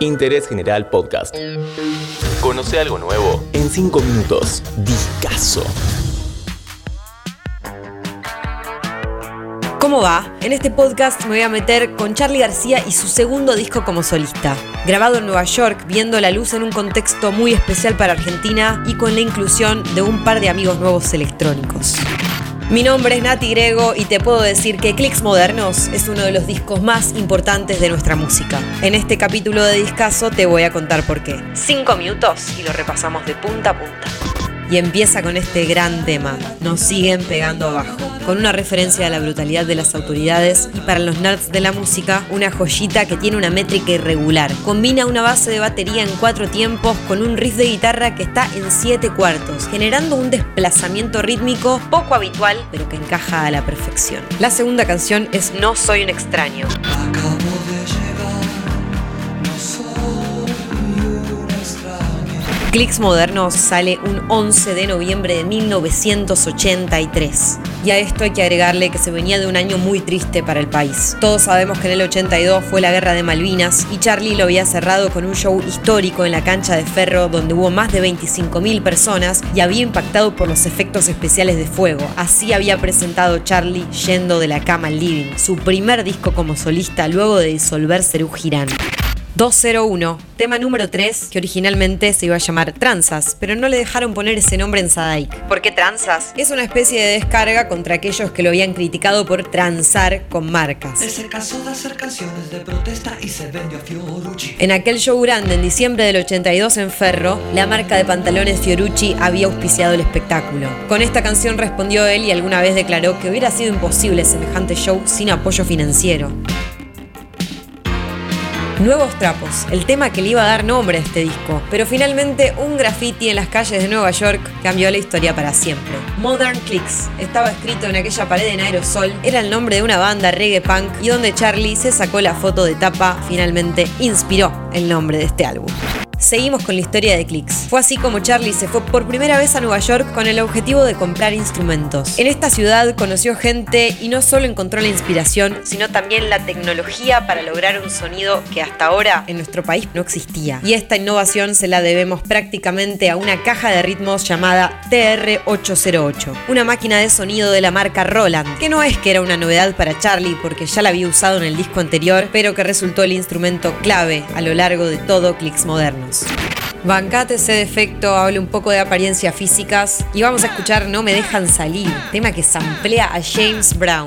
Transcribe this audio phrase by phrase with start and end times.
[0.00, 1.34] Interés General Podcast.
[2.42, 4.62] Conoce algo nuevo en 5 minutos.
[4.76, 5.64] Discaso.
[9.80, 10.36] ¿Cómo va?
[10.42, 14.02] En este podcast me voy a meter con Charlie García y su segundo disco como
[14.02, 14.54] solista.
[14.84, 18.94] Grabado en Nueva York, viendo la luz en un contexto muy especial para Argentina y
[18.94, 21.94] con la inclusión de un par de amigos nuevos electrónicos.
[22.68, 26.32] Mi nombre es Nati Grego y te puedo decir que Clicks Modernos es uno de
[26.32, 28.58] los discos más importantes de nuestra música.
[28.82, 31.40] En este capítulo de Discaso te voy a contar por qué.
[31.54, 34.25] Cinco minutos y lo repasamos de punta a punta
[34.70, 39.20] y empieza con este gran tema, Nos siguen pegando abajo, con una referencia a la
[39.20, 43.36] brutalidad de las autoridades y para los nerds de la música, una joyita que tiene
[43.36, 44.52] una métrica irregular.
[44.64, 48.48] Combina una base de batería en cuatro tiempos con un riff de guitarra que está
[48.54, 54.22] en siete cuartos, generando un desplazamiento rítmico poco habitual, pero que encaja a la perfección.
[54.40, 56.66] La segunda canción es No soy un extraño.
[62.76, 67.58] Clicks Modernos sale un 11 de noviembre de 1983.
[67.86, 70.60] Y a esto hay que agregarle que se venía de un año muy triste para
[70.60, 71.16] el país.
[71.18, 74.66] Todos sabemos que en el 82 fue la guerra de Malvinas y Charlie lo había
[74.66, 78.82] cerrado con un show histórico en la cancha de Ferro donde hubo más de 25.000
[78.82, 82.06] personas y había impactado por los efectos especiales de fuego.
[82.16, 87.08] Así había presentado Charlie yendo de la cama al living, su primer disco como solista
[87.08, 88.68] luego de disolver Cerú Girán.
[89.36, 94.14] 201, tema número 3, que originalmente se iba a llamar Tranzas, pero no le dejaron
[94.14, 95.42] poner ese nombre en Sadaik.
[95.42, 96.32] ¿Por qué Tranzas?
[96.38, 101.02] Es una especie de descarga contra aquellos que lo habían criticado por transar con marcas.
[101.02, 104.56] Es el caso de hacer canciones de protesta y se vendió a Fiorucci.
[104.58, 109.16] En aquel show grande en diciembre del 82 en Ferro, la marca de pantalones Fiorucci
[109.20, 110.70] había auspiciado el espectáculo.
[110.88, 115.02] Con esta canción respondió él y alguna vez declaró que hubiera sido imposible semejante show
[115.04, 116.32] sin apoyo financiero.
[118.80, 122.52] Nuevos Trapos, el tema que le iba a dar nombre a este disco, pero finalmente
[122.58, 125.94] un graffiti en las calles de Nueva York cambió la historia para siempre.
[126.18, 130.30] Modern Clicks estaba escrito en aquella pared en aerosol, era el nombre de una banda
[130.30, 135.16] reggae punk y donde Charlie se sacó la foto de tapa, finalmente inspiró el nombre
[135.16, 135.72] de este álbum.
[136.18, 137.66] Seguimos con la historia de Clicks.
[137.68, 140.82] Fue así como Charlie se fue por primera vez a Nueva York con el objetivo
[140.82, 142.18] de comprar instrumentos.
[142.18, 147.26] En esta ciudad conoció gente y no solo encontró la inspiración, sino también la tecnología
[147.26, 150.60] para lograr un sonido que hasta ahora en nuestro país no existía.
[150.64, 156.64] Y esta innovación se la debemos prácticamente a una caja de ritmos llamada TR-808, una
[156.64, 159.98] máquina de sonido de la marca Roland, que no es que era una novedad para
[159.98, 163.76] Charlie porque ya la había usado en el disco anterior, pero que resultó el instrumento
[163.82, 166.05] clave a lo largo de todo Clicks moderno.
[166.84, 171.12] Bancate ese defecto, hable un poco de apariencias físicas y vamos a escuchar No me
[171.12, 174.06] dejan salir, tema que samplea a James Brown.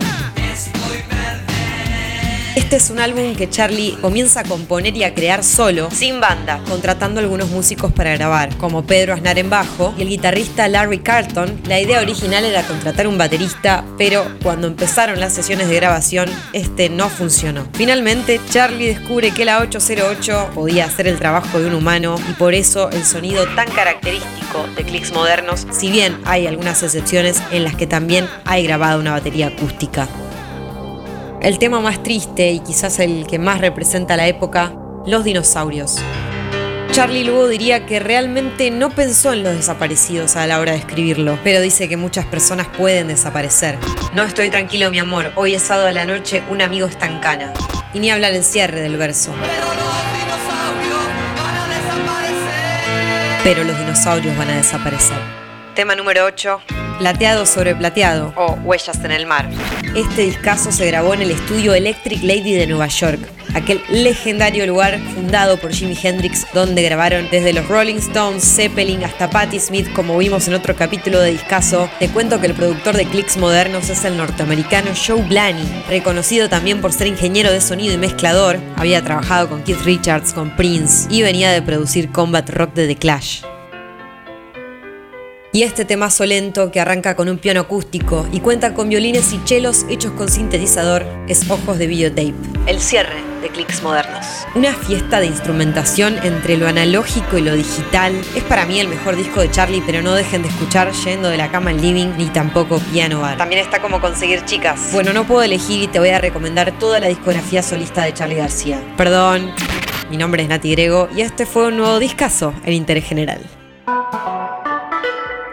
[2.69, 6.61] Este es un álbum que Charlie comienza a componer y a crear solo, sin banda,
[6.69, 11.59] contratando algunos músicos para grabar, como Pedro Aznar en bajo y el guitarrista Larry Carlton.
[11.65, 16.89] La idea original era contratar un baterista, pero cuando empezaron las sesiones de grabación, este
[16.89, 17.67] no funcionó.
[17.73, 22.53] Finalmente, Charlie descubre que la 808 podía hacer el trabajo de un humano y por
[22.53, 27.73] eso el sonido tan característico de clicks modernos, si bien hay algunas excepciones en las
[27.73, 30.07] que también hay grabado una batería acústica.
[31.41, 34.73] El tema más triste y quizás el que más representa la época,
[35.05, 35.97] los dinosaurios.
[36.91, 41.39] Charlie luego diría que realmente no pensó en los desaparecidos a la hora de escribirlo,
[41.41, 43.77] pero dice que muchas personas pueden desaparecer.
[44.13, 45.31] No estoy tranquilo, mi amor.
[45.35, 47.53] Hoy es sábado a la noche, un amigo está en cana.
[47.93, 49.33] Y ni hablar el cierre del verso.
[53.45, 55.17] Pero los dinosaurios van a desaparecer.
[55.73, 56.78] Tema número 8.
[56.99, 59.49] Plateado sobre plateado o Huellas en el mar.
[59.95, 63.21] Este discazo se grabó en el estudio Electric Lady de Nueva York,
[63.55, 69.29] aquel legendario lugar fundado por Jimi Hendrix donde grabaron desde los Rolling Stones, Zeppelin hasta
[69.29, 71.89] Patti Smith como vimos en otro capítulo de Discazo.
[71.99, 76.81] Te cuento que el productor de clics modernos es el norteamericano Joe Blaney, reconocido también
[76.81, 78.59] por ser ingeniero de sonido y mezclador.
[78.75, 82.95] Había trabajado con Keith Richards, con Prince y venía de producir Combat Rock de The
[82.97, 83.43] Clash.
[85.59, 89.43] Y este temazo lento que arranca con un piano acústico y cuenta con violines y
[89.43, 92.33] chelos hechos con sintetizador es Ojos de Videotape,
[92.65, 94.25] el cierre de Clicks Modernos.
[94.55, 98.13] Una fiesta de instrumentación entre lo analógico y lo digital.
[98.37, 101.35] Es para mí el mejor disco de Charlie, pero no dejen de escuchar yendo de
[101.35, 103.37] la cama al living ni tampoco piano bar.
[103.37, 104.91] También está como conseguir chicas.
[104.93, 108.37] Bueno, no puedo elegir y te voy a recomendar toda la discografía solista de Charlie
[108.37, 108.81] García.
[108.95, 109.51] Perdón,
[110.09, 113.41] mi nombre es Nati Grego y este fue un nuevo discazo en Interés General.